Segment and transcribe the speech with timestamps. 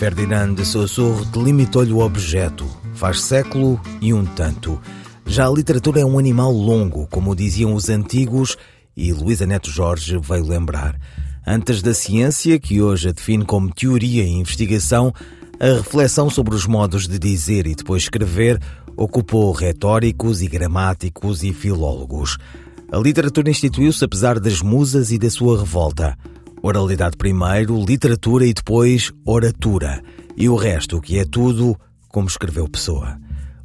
[0.00, 2.66] Ferdinand de Saussure delimitou-lhe o objeto.
[2.94, 4.80] Faz século e um tanto.
[5.26, 8.56] Já a literatura é um animal longo, como diziam os antigos,
[8.96, 10.98] e Luísa Neto Jorge veio lembrar.
[11.46, 15.12] Antes da ciência, que hoje a define como teoria e investigação,
[15.60, 18.58] a reflexão sobre os modos de dizer e depois escrever
[18.96, 22.38] ocupou retóricos e gramáticos e filólogos.
[22.90, 26.16] A literatura instituiu-se apesar das musas e da sua revolta.
[26.62, 30.02] Oralidade primeiro, literatura e depois oratura.
[30.36, 31.76] E o resto, que é tudo,
[32.08, 33.18] como escreveu Pessoa.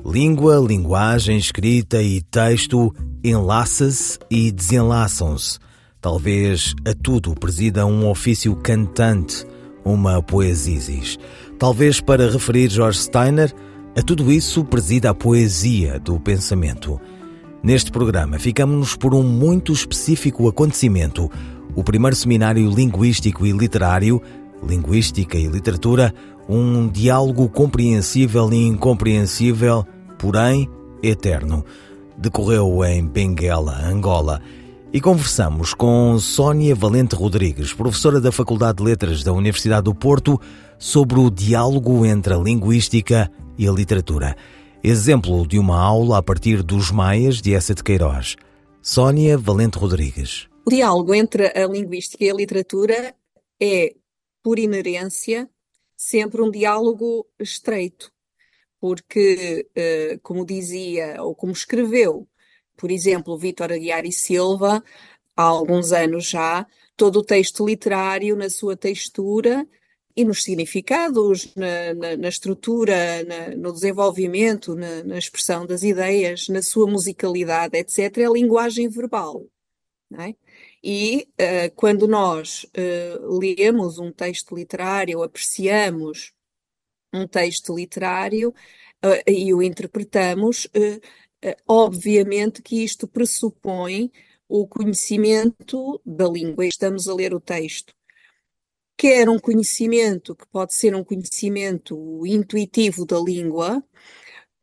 [0.05, 5.57] Língua, linguagem, escrita e texto enlaça-se e desenlaçam-se.
[5.99, 9.45] Talvez a tudo presida um ofício cantante,
[9.83, 11.17] uma poesisis.
[11.57, 13.51] Talvez para referir George Steiner,
[13.97, 17.01] a tudo isso presida a poesia do pensamento.
[17.63, 21.31] Neste programa, ficamos por um muito específico acontecimento
[21.75, 24.21] o primeiro seminário linguístico e literário,
[24.63, 26.13] Linguística e Literatura,
[26.47, 29.85] um diálogo compreensível e incompreensível,
[30.17, 30.69] porém
[31.03, 31.65] eterno.
[32.17, 34.41] Decorreu em Benguela, Angola,
[34.93, 40.39] e conversamos com Sónia Valente Rodrigues, professora da Faculdade de Letras da Universidade do Porto,
[40.79, 44.35] sobre o diálogo entre a linguística e a literatura.
[44.81, 48.37] Exemplo de uma aula a partir dos Maias de Essa de Queiroz.
[48.81, 50.47] Sónia Valente Rodrigues.
[50.65, 53.15] O diálogo entre a linguística e a literatura
[53.61, 53.95] é,
[54.41, 55.47] por inerência,
[55.95, 58.11] sempre um diálogo estreito,
[58.79, 62.27] porque, eh, como dizia ou como escreveu,
[62.75, 64.83] por exemplo, Vítor Aguiar e Silva,
[65.35, 66.65] há alguns anos já,
[66.97, 69.67] todo o texto literário na sua textura
[70.15, 76.63] e nos significados, na, na, na estrutura, na, no desenvolvimento, na, expressão das ideias, na
[76.63, 79.45] sua musicalidade, etc., é a linguagem verbal.
[80.17, 80.35] É?
[80.87, 86.31] E uh, quando nós uh, lemos um texto literário, apreciamos
[87.11, 88.49] um texto literário
[89.03, 90.67] uh, e o interpretamos,
[91.67, 94.11] obviamente que isto pressupõe
[94.47, 96.67] o conhecimento da língua.
[96.67, 97.91] Estamos a ler o texto.
[98.95, 103.83] Quer um conhecimento que pode ser um conhecimento intuitivo da língua,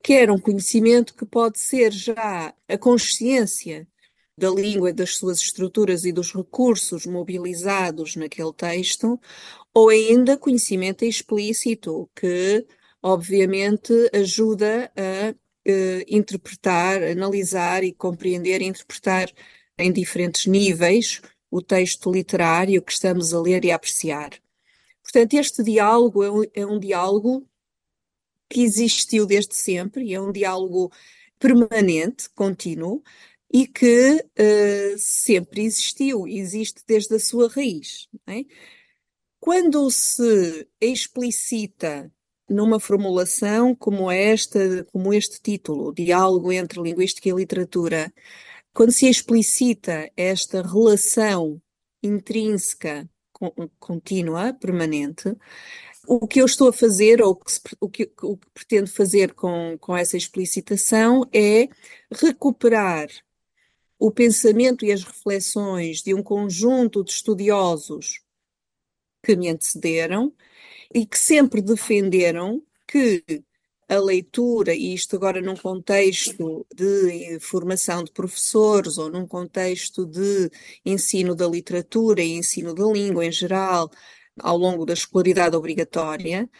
[0.01, 3.89] quer um conhecimento que pode ser já a consciência
[4.37, 9.21] da língua, das suas estruturas e dos recursos mobilizados naquele texto,
[9.75, 12.67] ou ainda conhecimento explícito, que
[13.03, 19.31] obviamente ajuda a uh, interpretar, analisar e compreender e interpretar
[19.79, 21.21] em diferentes níveis
[21.51, 24.31] o texto literário que estamos a ler e a apreciar.
[25.03, 27.47] Portanto, este diálogo é um, é um diálogo
[28.49, 30.91] que existiu desde sempre e é um diálogo
[31.39, 33.03] permanente, contínuo,
[33.53, 38.09] e que uh, sempre existiu, existe desde a sua raiz.
[38.27, 38.45] É?
[39.39, 42.11] Quando se explicita
[42.49, 48.13] numa formulação como esta, como este título, Diálogo entre Linguística e Literatura,
[48.73, 51.61] quando se explicita esta relação
[52.03, 53.09] intrínseca,
[53.79, 55.37] contínua, permanente,
[56.07, 57.41] o que eu estou a fazer, ou
[57.81, 61.69] o que, o que pretendo fazer com, com essa explicitação, é
[62.11, 63.09] recuperar
[64.03, 68.21] o pensamento e as reflexões de um conjunto de estudiosos
[69.23, 70.35] que me antecederam
[70.93, 73.23] e que sempre defenderam que
[73.89, 80.51] a leitura, e isto agora num contexto de formação de professores ou num contexto de
[80.85, 83.89] ensino da literatura e ensino da língua em geral,
[84.41, 86.51] ao longo da escolaridade obrigatória,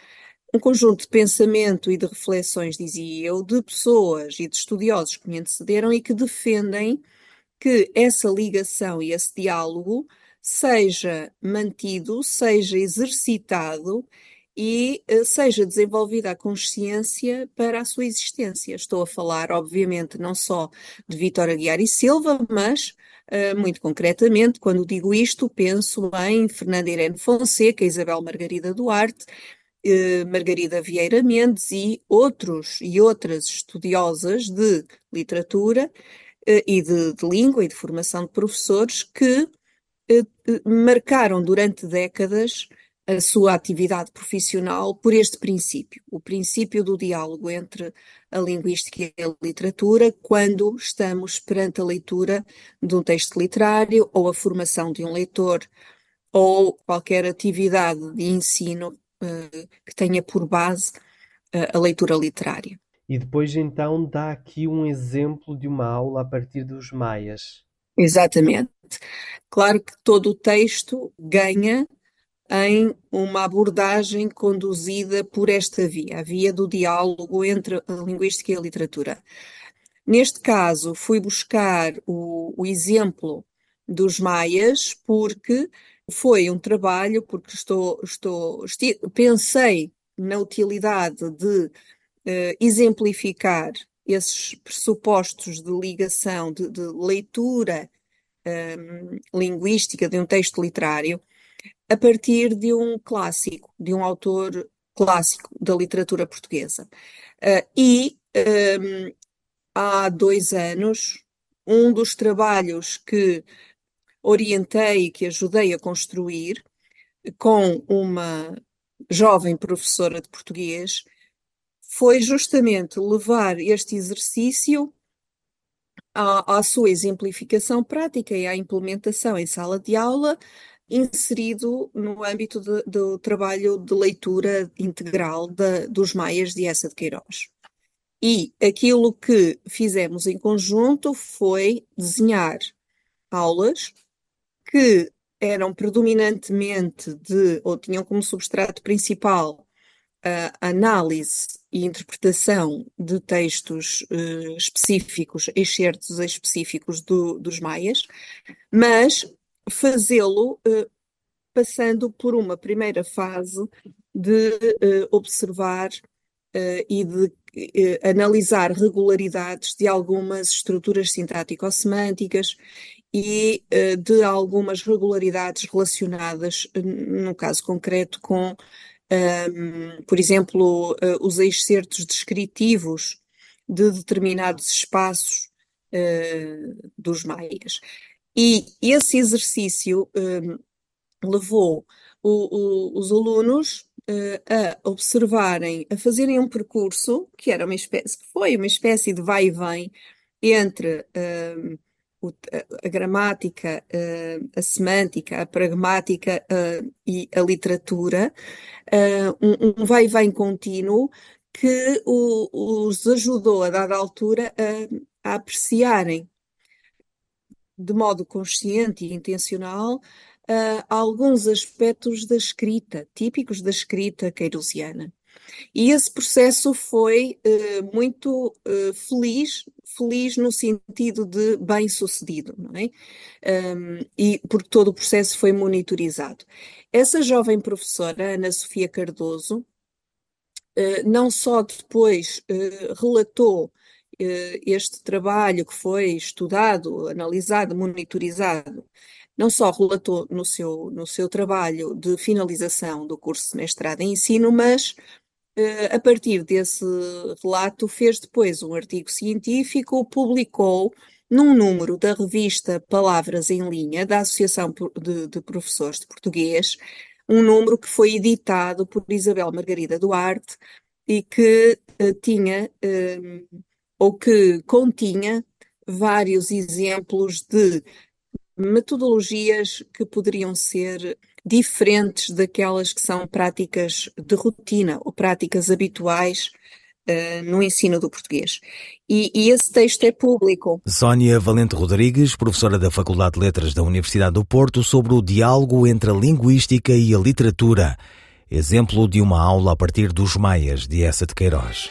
[0.53, 5.29] um conjunto de pensamento e de reflexões, dizia eu, de pessoas e de estudiosos que
[5.29, 7.03] me antecederam e que defendem
[7.63, 10.05] que essa ligação e esse diálogo
[10.41, 14.05] seja mantido, seja exercitado
[14.55, 18.75] e uh, seja desenvolvida a consciência para a sua existência.
[18.75, 20.69] Estou a falar, obviamente, não só
[21.07, 22.95] de Vítor Aguiar e Silva, mas
[23.31, 29.23] uh, muito concretamente, quando digo isto, penso em Fernanda Irene Fonseca, Isabel Margarida Duarte,
[29.85, 34.83] uh, Margarida Vieira Mendes e outros e outras estudiosas de
[35.13, 39.47] literatura eh, e de, de, língua e de formação de professores que
[40.09, 42.67] eh, eh, marcaram durante décadas
[43.05, 47.93] a sua atividade profissional por este princípio, o princípio do diálogo entre
[48.31, 52.45] a linguística e a literatura, quando estamos perante a leitura
[52.81, 55.67] de um texto literário ou a formação de um leitor
[56.31, 60.91] ou qualquer atividade de ensino uh, que tenha por base
[61.53, 62.79] uh, a leitura literária.
[63.07, 67.63] E depois então dá aqui um exemplo de uma aula a partir dos maias.
[67.97, 68.71] Exatamente.
[69.49, 71.87] Claro que todo o texto ganha
[72.49, 78.55] em uma abordagem conduzida por esta via, a via do diálogo entre a linguística e
[78.55, 79.23] a literatura.
[80.05, 83.45] Neste caso, fui buscar o, o exemplo
[83.87, 85.69] dos maias, porque
[86.11, 88.65] foi um trabalho, porque estou, estou,
[89.13, 91.71] pensei na utilidade de
[92.27, 93.71] uh, exemplificar
[94.05, 97.89] esses pressupostos de ligação, de, de leitura
[98.45, 101.21] um, ehm, linguística de um texto literário,
[101.89, 106.87] a partir de um clássico, de um autor clássico da literatura portuguesa.
[107.41, 109.15] Uh, e um, ehm,
[109.73, 111.23] há dois anos,
[111.65, 113.43] um dos trabalhos que
[114.21, 116.63] orientei, que ajudei a construir,
[117.37, 118.53] com uma
[119.09, 121.03] jovem professora de português,
[121.95, 124.91] foi justamente levar este exercício
[126.13, 130.37] à, à, sua exemplificação prática e à implementação em sala de aula,
[130.89, 136.95] inserido no âmbito de, do trabalho de leitura integral de, dos Maias de Essa de
[136.95, 137.49] Queiroz.
[138.21, 142.57] E aquilo que fizemos em conjunto foi desenhar
[143.29, 143.93] aulas
[144.65, 149.67] que eram predominantemente de, ou tinham como substrato principal,
[150.23, 158.03] a análise e interpretação de textos uh, específicos, excertos específicos do, dos maias,
[158.71, 159.25] mas
[159.67, 160.91] fazê-lo uh,
[161.51, 163.67] passando por uma primeira fase
[164.13, 165.89] de uh, observar
[166.87, 167.31] e de
[168.03, 172.55] analisar regularidades de algumas estruturas sintático-semânticas
[173.11, 173.63] e
[173.97, 178.55] de algumas regularidades relacionadas, no caso concreto, com
[179.11, 183.19] um, por exemplo, uh, os excertos descritivos
[183.67, 185.49] de determinados espaços
[185.93, 187.79] uh, dos maias.
[188.35, 190.57] E esse exercício um,
[191.23, 191.85] levou
[192.21, 198.17] o, o, os alunos uh, a observarem, a fazerem um percurso que era uma espécie,
[198.31, 199.91] foi uma espécie de vai e vem
[200.41, 201.05] entre
[202.83, 203.83] a, gramática,
[204.55, 206.45] a semântica, a pragmática
[207.05, 208.33] e a literatura,
[209.41, 211.09] um, vai e vem contínuo
[211.51, 214.53] que os ajudou a dada altura
[215.23, 216.29] a, apreciarem
[217.77, 219.99] de modo consciente e intencional
[220.89, 225.13] alguns aspectos da escrita, típicos da escrita queirosiana.
[225.73, 229.65] E esse processo foi uh, muito uh, feliz,
[229.97, 232.89] feliz no sentido de bem sucedido, não é?
[233.75, 236.45] Um, e porque todo o processo foi monitorizado.
[236.91, 239.65] Essa jovem professora, Ana Sofia Cardoso,
[240.77, 242.41] uh, não só depois
[243.01, 243.71] relatou
[244.65, 248.85] este trabalho que foi estudado, analisado, monitorizado,
[249.35, 254.13] não só relatou no seu, no seu trabalho de finalização do curso de mestrado em
[254.13, 254.95] ensino, mas
[255.91, 256.83] a partir desse
[257.43, 260.93] relato, fez depois um artigo científico, publicou
[261.29, 266.77] num número da revista Palavras em Linha, da Associação de, de Professores de Português,
[267.27, 270.57] um número que foi editado por Isabel Margarida Duarte
[271.07, 273.63] e que uh, tinha, uh,
[273.97, 275.43] ou que continha,
[275.87, 277.83] vários exemplos de
[278.55, 286.51] metodologias que poderiam ser diferentes daquelas que são práticas de rotina ou práticas habituais
[287.09, 288.59] uh, no ensino do português.
[289.09, 290.81] E, e, esse texto é público.
[290.87, 295.85] Sónia Valente Rodrigues, professora da Faculdade de Letras da Universidade do Porto, sobre o diálogo
[295.85, 297.97] entre a linguística e a literatura.
[298.49, 301.89] Exemplo de uma aula a partir dos Maias de Essa de Queiroz.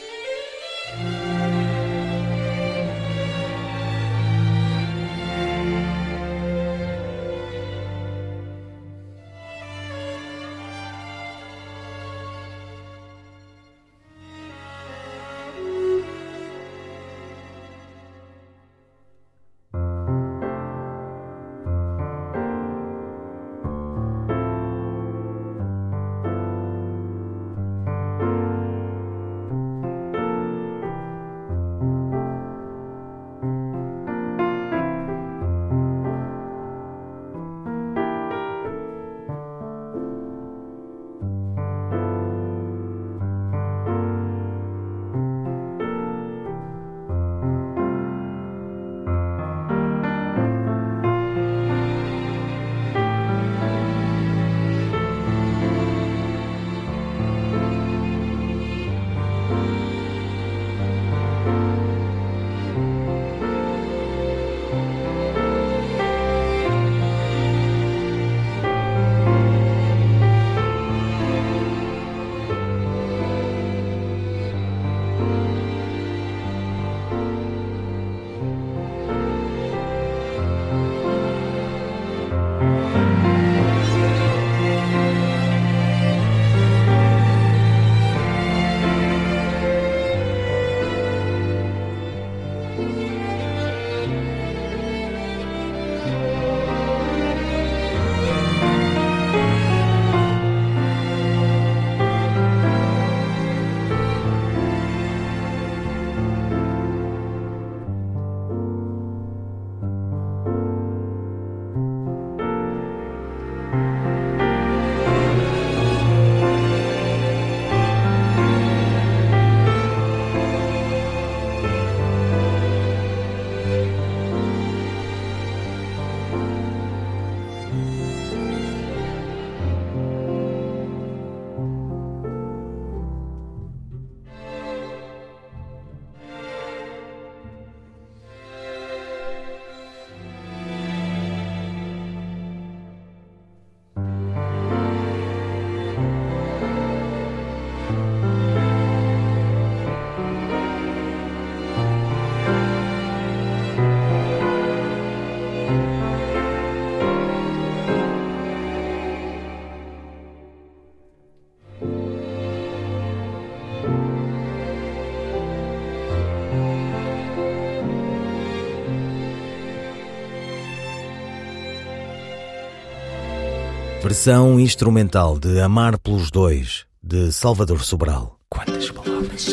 [174.12, 178.38] Versão instrumental de Amar pelos Dois, de Salvador Sobral.
[178.47, 179.47] Quantas palavras?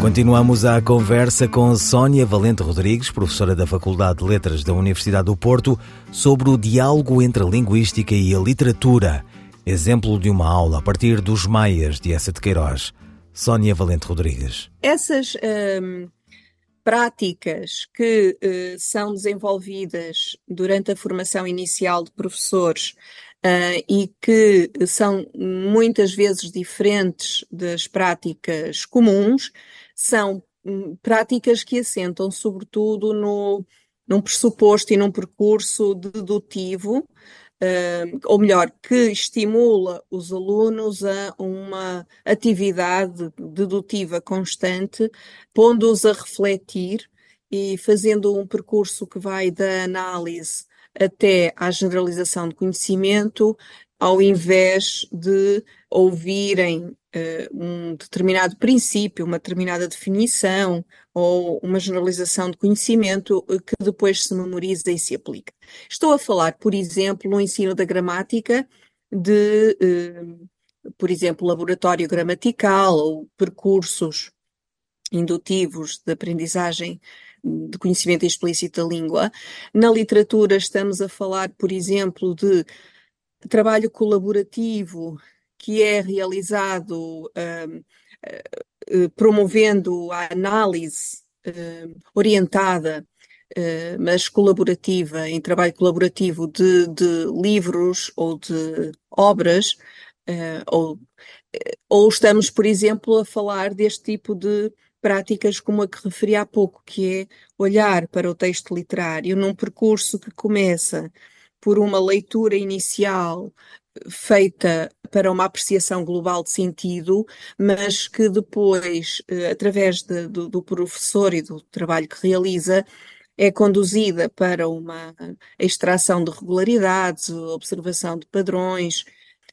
[0.00, 5.36] Continuamos a conversa com Sónia Valente Rodrigues, professora da Faculdade de Letras da Universidade do
[5.36, 5.78] Porto,
[6.10, 9.24] sobre o diálogo entre a linguística e a literatura,
[9.64, 12.92] exemplo de uma aula a partir dos Maias de Essa de Queiroz.
[13.32, 14.70] Sónia Valente Rodrigues.
[14.80, 15.36] Essas
[15.80, 16.08] hum,
[16.84, 22.94] práticas que uh, são desenvolvidas durante a formação inicial de professores
[23.44, 29.50] uh, e que são muitas vezes diferentes das práticas comuns,
[29.94, 33.64] são um, práticas que assentam sobretudo no,
[34.06, 37.08] num pressuposto e num percurso dedutivo
[38.24, 45.10] ou melhor, que estimula os alunos a uma atividade dedutiva constante,
[45.52, 47.08] pondo-os a refletir
[47.50, 50.64] e fazendo um percurso que vai da análise
[50.98, 53.56] até à generalização de conhecimento,
[53.98, 56.96] ao invés de ouvirem
[57.52, 64.34] um determinado princípio, uma determinada definição ou uma generalização de conhecimento uh, que depois se
[64.34, 65.52] memoriza e se aplica.
[65.88, 68.68] Estou a falar, por exemplo, no ensino da gramática
[69.10, 74.32] de, uh, por exemplo, laboratório gramatical ou percursos
[75.12, 77.00] indutivos de aprendizagem
[77.44, 79.30] de conhecimento explícito da língua.
[79.72, 82.64] Na literatura estamos a falar, por exemplo, de
[83.48, 85.20] trabalho colaborativo
[85.64, 93.02] que é realizado um, uh, promovendo a análise uh, orientada,
[93.56, 99.74] uh, mas colaborativa, em trabalho colaborativo de, de livros ou de obras,
[100.70, 100.98] ou,
[101.88, 106.46] ou estamos, por exemplo, a falar deste tipo de práticas como a que referi há
[106.46, 107.26] pouco, que é
[107.58, 111.12] olhar para o texto literário num percurso que começa
[111.60, 113.52] por uma leitura inicial
[114.10, 117.24] feita para uma apreciação global de sentido,
[117.56, 122.84] mas que depois, eh, através de, do, do professor e do trabalho que realiza,
[123.38, 125.14] é conduzida para uma
[125.56, 129.04] extração de regularidades, observação de padrões,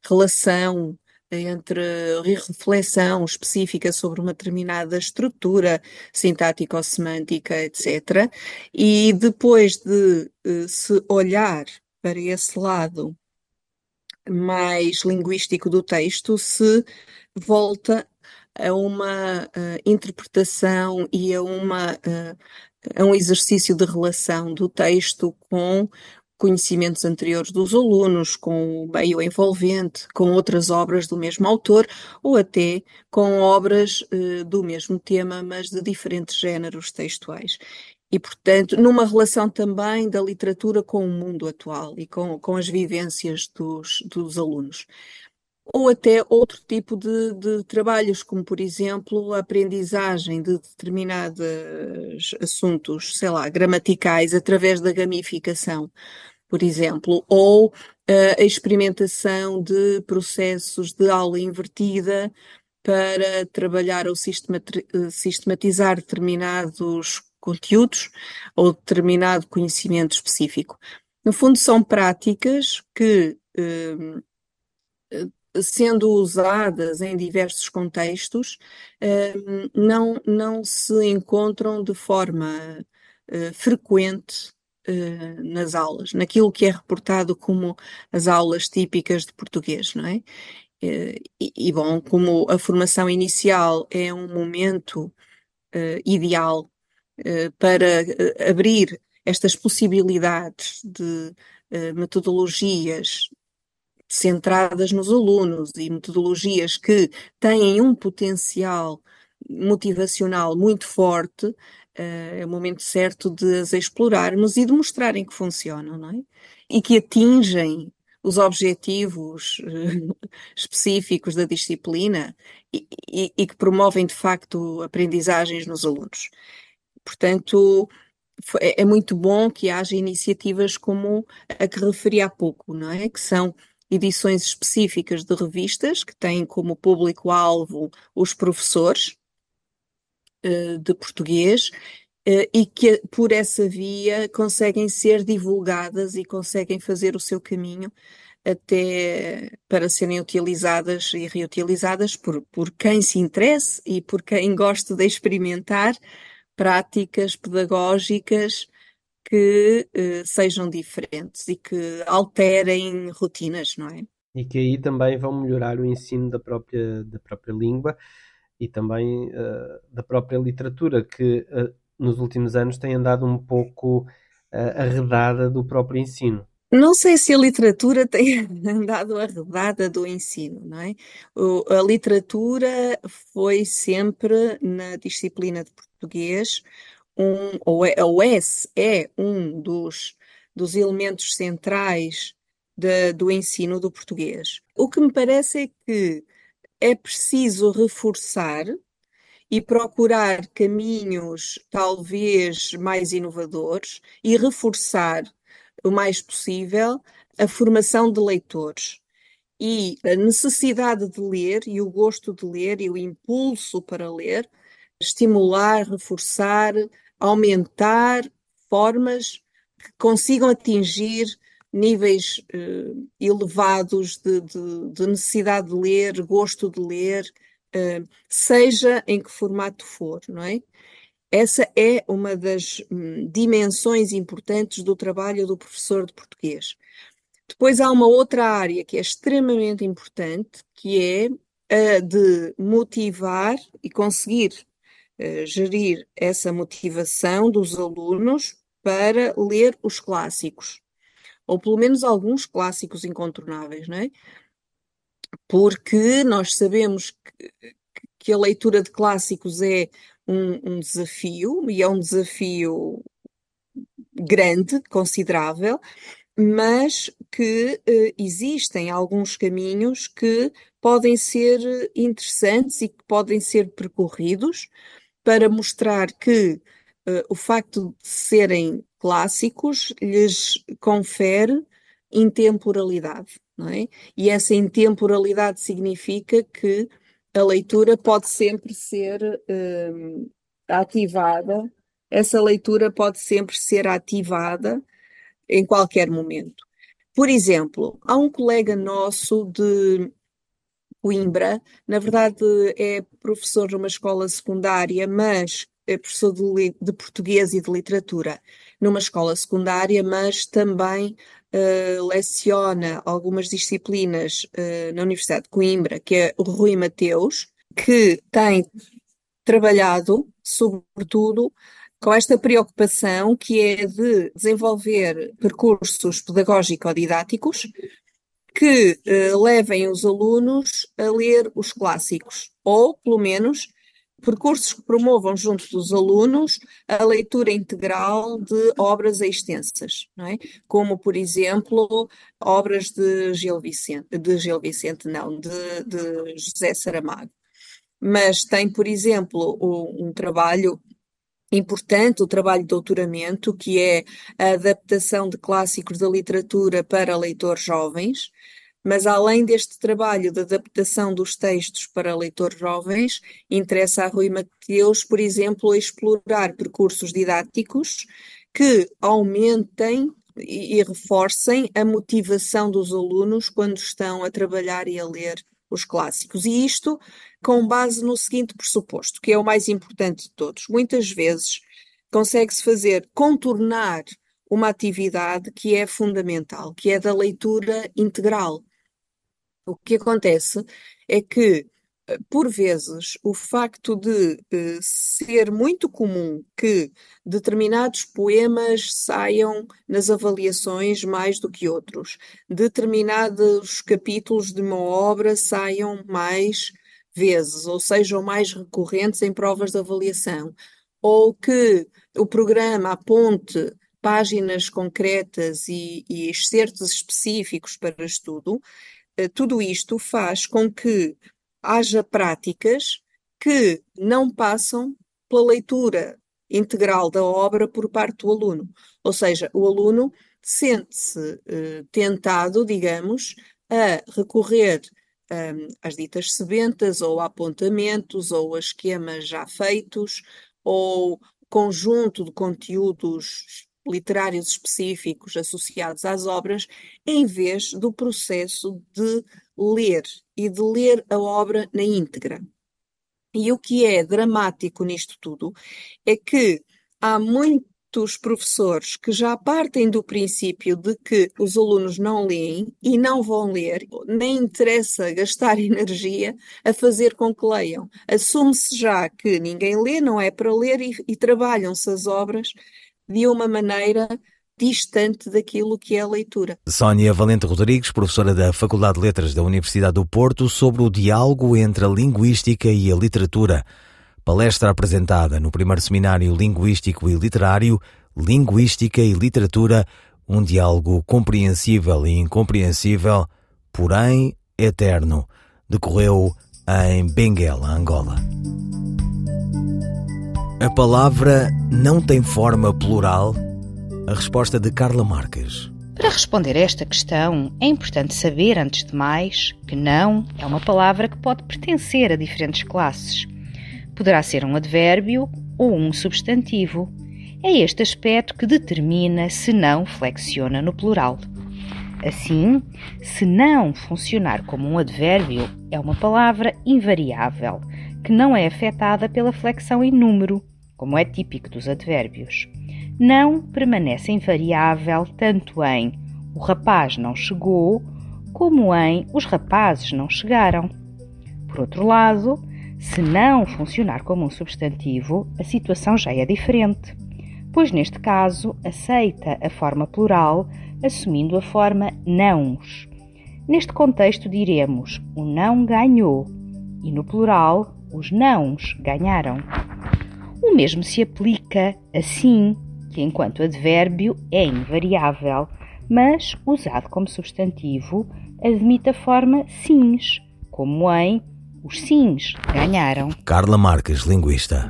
[0.03, 0.97] relação
[1.31, 1.81] entre
[2.23, 5.79] reflexão específica sobre uma determinada estrutura
[6.11, 8.31] sintático-semântica, etc.
[8.73, 11.65] E depois de uh, se olhar
[12.01, 13.15] para esse lado
[14.29, 16.83] mais linguístico do texto, se
[17.35, 18.07] volta
[18.57, 22.37] a uma uh, interpretação e a, uma, uh,
[22.95, 25.89] a um exercício de relação do texto com
[26.37, 31.87] conhecimentos anteriores dos alunos, com o meio envolvente, com outras obras do mesmo autor
[32.23, 37.59] ou até com obras uh, do mesmo tema, mas de diferentes géneros textuais.
[38.11, 42.67] E, portanto, numa relação também da literatura com o mundo atual e com, com as
[42.67, 44.85] vivências dos, dos alunos.
[45.73, 53.17] Ou até outro tipo de, de trabalhos, como, por exemplo, a aprendizagem de determinados assuntos,
[53.17, 55.89] sei lá, gramaticais, através da gamificação,
[56.49, 57.73] por exemplo, ou
[58.37, 62.31] a experimentação de processos de aula invertida
[62.83, 68.11] para trabalhar ou sistematizar determinados conteúdos
[68.55, 70.77] ou determinado conhecimento específico.
[71.25, 74.21] No fundo, são práticas que, hum,
[75.61, 78.57] sendo usadas em diversos contextos,
[79.01, 82.85] hum, não, não se encontram de forma
[83.27, 84.53] eh, frequente
[84.85, 87.75] eh, nas aulas, naquilo que é reportado como
[88.11, 90.23] as aulas típicas de português, não é?
[90.81, 95.13] Eh, e, e bom, como a formação inicial é um momento
[96.05, 96.80] ideal eh,
[97.59, 101.33] para eh, abrir estas possibilidades de
[101.69, 103.29] eh, metodologias
[104.07, 109.01] centradas nos alunos e metodologias que têm um potencial
[109.49, 111.55] motivacional muito forte,
[111.95, 116.21] é o momento certo de as explorarmos e de mostrarem que funcionam, não é?
[116.69, 117.91] E que atingem
[118.23, 119.61] os objetivos
[120.55, 122.35] específicos da disciplina
[122.73, 126.29] e, e, e que promovem de facto aprendizagens nos alunos.
[127.03, 127.89] Portanto,
[128.59, 133.09] é, é muito bom que haja iniciativas como a que referi há pouco, não é?
[133.09, 133.53] Que são
[133.89, 139.17] edições específicas de revistas que têm como público-alvo os professores
[140.45, 141.69] uh, de português
[142.27, 147.91] uh, e que por essa via conseguem ser divulgadas e conseguem fazer o seu caminho
[148.43, 154.95] até para serem utilizadas e reutilizadas por, por quem se interesse e por quem gosta
[154.95, 155.95] de experimentar
[156.55, 158.67] práticas pedagógicas
[159.23, 164.03] que uh, sejam diferentes e que alterem rotinas, não é?
[164.35, 167.97] E que aí também vão melhorar o ensino da própria, da própria língua
[168.59, 174.05] e também uh, da própria literatura, que uh, nos últimos anos tem andado um pouco
[174.51, 176.45] arredada do próprio ensino.
[176.71, 180.95] Não sei se a literatura tem andado arredada do ensino, não é?
[181.69, 182.99] A literatura
[183.33, 186.61] foi sempre na disciplina de português
[187.17, 188.39] um, ou é, ou é,
[188.75, 190.17] é um dos,
[190.55, 192.33] dos elementos centrais
[192.77, 194.61] de, do ensino do português.
[194.75, 196.23] O que me parece é que
[196.79, 198.65] é preciso reforçar
[199.49, 205.23] e procurar caminhos talvez mais inovadores e reforçar
[205.83, 207.01] o mais possível
[207.37, 208.99] a formação de leitores.
[209.59, 214.49] E a necessidade de ler e o gosto de ler e o impulso para ler,
[214.99, 216.73] estimular, reforçar,
[217.19, 218.23] aumentar
[218.69, 219.41] formas
[219.77, 221.27] que consigam atingir
[221.71, 227.23] níveis eh, elevados de, de, de, necessidade de ler, gosto de ler,
[227.73, 230.61] eh, seja em que formato for, não é?
[231.31, 236.75] Essa é uma das hum, dimensões importantes do trabalho do professor de português.
[237.47, 241.29] Depois há uma outra área que é extremamente importante, que é
[241.97, 244.51] a de motivar e conseguir
[245.19, 250.81] uh, gerir essa motivação dos alunos para ler os clássicos,
[251.47, 254.11] ou pelo menos alguns clássicos incontornáveis, não é?
[255.47, 257.75] Porque nós sabemos que,
[258.19, 259.89] que a leitura de clássicos é
[260.31, 263.03] um, um desafio, e é um desafio
[264.13, 265.79] grande, considerável,
[266.37, 271.59] mas que eh, existem alguns caminhos que podem ser
[271.95, 274.69] interessantes e que podem ser percorridos
[275.23, 276.61] para mostrar que
[277.05, 281.65] eh, o facto de serem clássicos lhes confere
[282.11, 283.87] intemporalidade, é?
[284.17, 286.89] E essa intemporalidade significa que
[287.33, 290.29] a leitura pode sempre ser um,
[290.67, 291.71] ativada,
[292.09, 294.81] essa leitura pode sempre ser ativada
[295.47, 296.63] em qualquer momento.
[297.15, 300.11] Por exemplo, há um colega nosso de
[301.01, 302.45] Coimbra, na verdade
[302.77, 308.39] é professor numa escola secundária, mas professor de, de português e de literatura
[308.79, 311.15] numa escola secundária, mas também
[311.53, 318.21] uh, leciona algumas disciplinas uh, na Universidade de Coimbra, que é o Rui Mateus, que
[318.31, 318.65] tem
[319.45, 321.51] trabalhado, sobretudo,
[321.99, 327.67] com esta preocupação que é de desenvolver percursos pedagógico-didáticos
[328.53, 328.99] que
[329.39, 333.69] levem os alunos a ler os clássicos, ou, pelo menos,
[334.21, 340.37] percursos que promovam junto dos alunos a leitura integral de obras extensas, não é?
[340.67, 347.31] Como, por exemplo, obras de Gil Vicente, de Gil Vicente, não, de, de José Saramago.
[347.99, 350.81] Mas tem, por exemplo, um, um trabalho
[351.51, 354.03] importante, o trabalho de doutoramento, que é
[354.37, 358.31] a adaptação de clássicos da literatura para leitores jovens,
[358.83, 365.03] mas além deste trabalho de adaptação dos textos para leitores jovens, interessa a Rui Mateus,
[365.03, 368.05] por exemplo, explorar percursos didáticos
[368.53, 375.43] que aumentem e reforcem a motivação dos alunos quando estão a trabalhar e a ler
[375.69, 376.45] os clássicos.
[376.45, 376.99] E isto
[377.43, 380.65] com base no seguinte pressuposto, que é o mais importante de todos.
[380.69, 381.61] Muitas vezes
[382.11, 384.03] consegue-se fazer contornar
[384.49, 388.61] uma atividade que é fundamental, que é da leitura integral.
[389.65, 390.63] O que acontece
[391.07, 391.67] é que,
[392.07, 396.91] eh, por vezes, o facto de uh, ser muito comum que
[397.25, 402.17] determinados poemas saiam nas avaliações mais do que outros,
[402.49, 406.71] determinados capítulos de uma obra saiam mais
[407.13, 410.53] vezes ou sejam mais recorrentes em provas de avaliação,
[411.01, 419.00] ou que o programa aponte páginas concretas e, e excertos específicos para estudo, eh,
[419.33, 421.15] tudo isto faz com que
[421.61, 423.01] haja práticas
[423.39, 424.95] que não passam
[425.29, 426.19] pela leitura
[426.49, 428.69] integral da obra por parte do aluno.
[429.03, 433.35] Ou seja, o aluno sente-se eh, tentado, digamos,
[433.69, 434.81] a recorrer
[435.31, 440.21] um, às ditas sebentas, ou a apontamentos, ou a esquemas já feitos,
[440.63, 441.19] ou
[441.49, 446.67] conjunto de conteúdos literários específicos associados às obras,
[447.05, 449.23] em vez do processo de
[449.57, 450.03] ler
[450.35, 452.41] e de ler a obra na íntegra.
[453.33, 455.53] E o que é dramático nisto tudo
[456.05, 456.63] é que
[456.99, 462.73] há muito muitos professores que já partem do princípio de que os alunos não leem
[462.81, 467.89] e não vão ler, nem interessa gastar energia a fazer com que leiam.
[468.07, 472.53] Assume-se já que ninguém lê, não é para ler, e, e trabalham-se as obras
[473.11, 474.07] de uma maneira
[474.57, 476.57] distante daquilo que é a leitura.
[476.67, 481.57] Sónia Valente Rodrigues, professora da Faculdade de Letras da Universidade do Porto, sobre o diálogo
[481.57, 483.65] entre a linguística e a literatura.
[484.23, 487.79] Palestra apresentada no primeiro seminário linguístico e literário,
[488.15, 489.85] Linguística e Literatura,
[490.27, 493.25] um diálogo compreensível e incompreensível,
[493.71, 495.27] porém eterno,
[495.67, 496.35] decorreu
[496.67, 498.15] em Benguela, Angola.
[500.61, 503.35] A palavra não tem forma plural?
[504.07, 505.71] A resposta de Carla Marques.
[505.95, 510.59] Para responder a esta questão, é importante saber, antes de mais, que não é uma
[510.59, 513.25] palavra que pode pertencer a diferentes classes
[514.01, 516.91] poderá ser um advérbio ou um substantivo.
[517.43, 521.19] É este aspecto que determina se não flexiona no plural.
[522.03, 522.63] Assim,
[523.01, 527.61] se não funcionar como um advérbio, é uma palavra invariável,
[528.03, 530.43] que não é afetada pela flexão em número,
[530.81, 532.49] como é típico dos advérbios.
[532.99, 535.93] Não permanece invariável tanto em
[536.33, 537.83] o rapaz não chegou,
[538.33, 540.67] como em os rapazes não chegaram.
[541.47, 542.43] Por outro lado,
[542.79, 546.97] se não funcionar como um substantivo, a situação já é diferente,
[547.53, 550.49] pois neste caso aceita a forma plural
[550.83, 552.89] assumindo a forma nãos.
[553.47, 556.25] Neste contexto diremos o não ganhou
[556.83, 559.43] e no plural os nãos ganharam.
[560.51, 562.57] O mesmo se aplica assim,
[562.91, 565.47] que enquanto advérbio é invariável,
[565.89, 568.05] mas usado como substantivo
[568.43, 570.19] admite a forma sims,
[570.51, 571.21] como em
[571.63, 573.11] os sims ganharam.
[573.23, 574.67] Carla Marques, linguista.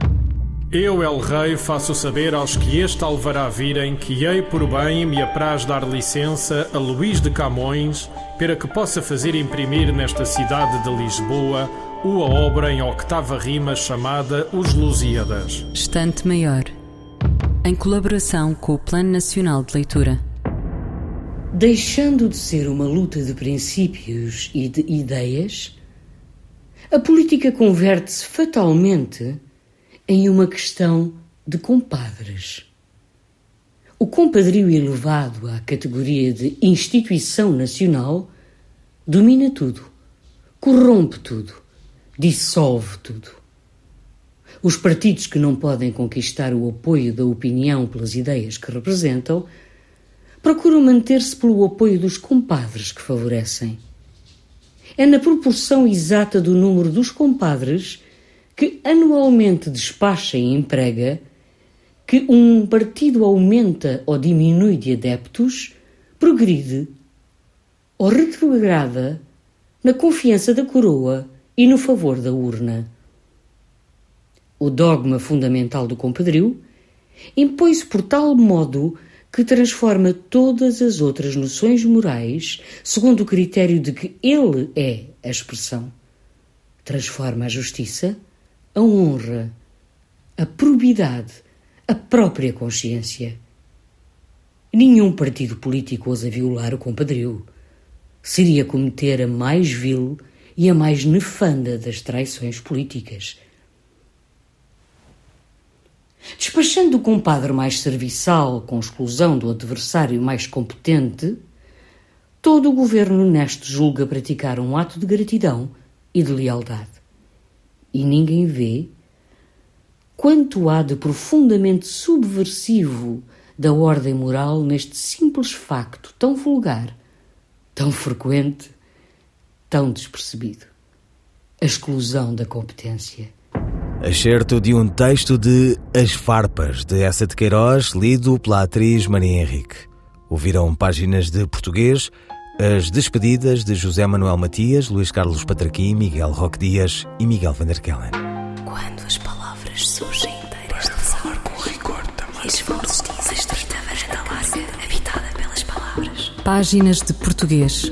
[0.71, 5.19] Eu, El Rei, faço saber aos que este alvará virem que hei por bem me
[5.19, 10.95] apraz dar licença a Luís de Camões para que possa fazer imprimir nesta cidade de
[10.95, 11.67] Lisboa
[12.03, 15.67] uma obra em octava rima chamada Os Lusíadas.
[15.71, 16.63] Estante Maior,
[17.63, 20.19] em colaboração com o Plano Nacional de Leitura.
[21.53, 25.77] Deixando de ser uma luta de princípios e de ideias,
[26.91, 29.39] a política converte-se fatalmente
[30.07, 31.13] em uma questão
[31.45, 32.65] de compadres.
[33.99, 38.27] O compadrio elevado à categoria de instituição nacional
[39.05, 39.83] domina tudo,
[40.59, 41.60] corrompe tudo,
[42.21, 43.29] dissolve tudo.
[44.61, 49.47] Os partidos que não podem conquistar o apoio da opinião pelas ideias que representam
[50.39, 53.79] procuram manter-se pelo apoio dos compadres que favorecem
[54.95, 58.03] é na proporção exata do número dos compadres
[58.55, 61.19] que anualmente despacha e emprega
[62.05, 65.73] que um partido aumenta ou diminui de adeptos,
[66.19, 66.87] progride
[67.97, 69.19] ou retrograda
[69.83, 72.89] na confiança da coroa e no favor da urna.
[74.59, 76.61] O dogma fundamental do compadrio
[77.35, 78.97] impõe-se por tal modo
[79.31, 85.29] que transforma todas as outras noções morais segundo o critério de que ele é a
[85.29, 85.91] expressão.
[86.83, 88.17] Transforma a justiça,
[88.75, 89.51] a honra,
[90.37, 91.33] a probidade,
[91.87, 93.37] a própria consciência.
[94.73, 97.45] Nenhum partido político ousa violar o compadrio.
[98.23, 100.17] Seria cometer a mais vil
[100.61, 103.39] e a mais nefanda das traições políticas–
[106.37, 111.37] Despachando o compadre mais serviçal com exclusão do adversário mais competente,
[112.41, 115.69] todo o governo neste julga praticar um ato de gratidão
[116.13, 116.89] e de lealdade.
[117.93, 118.87] E ninguém vê
[120.15, 123.23] quanto há de profundamente subversivo
[123.57, 126.95] da ordem moral neste simples facto tão vulgar,
[127.75, 128.70] tão frequente,
[129.71, 130.65] tão despercebido.
[131.61, 133.29] A exclusão da competência.
[134.03, 139.41] Acerto de um texto de As Farpas, de Essa de Queiroz, lido pela atriz Maria
[139.41, 139.77] Henrique.
[140.29, 142.11] Ouviram páginas de português,
[142.59, 147.65] as despedidas de José Manuel Matias, Luís Carlos Patraqui, Miguel Roque Dias e Miguel Van
[147.65, 148.11] der Kellen.
[148.65, 152.45] Quando as palavras surgem inteiras Basta de falar com rigor também.
[152.45, 153.67] Esforços de existir,
[154.83, 156.33] habitada pelas palavras.
[156.43, 157.91] Páginas de português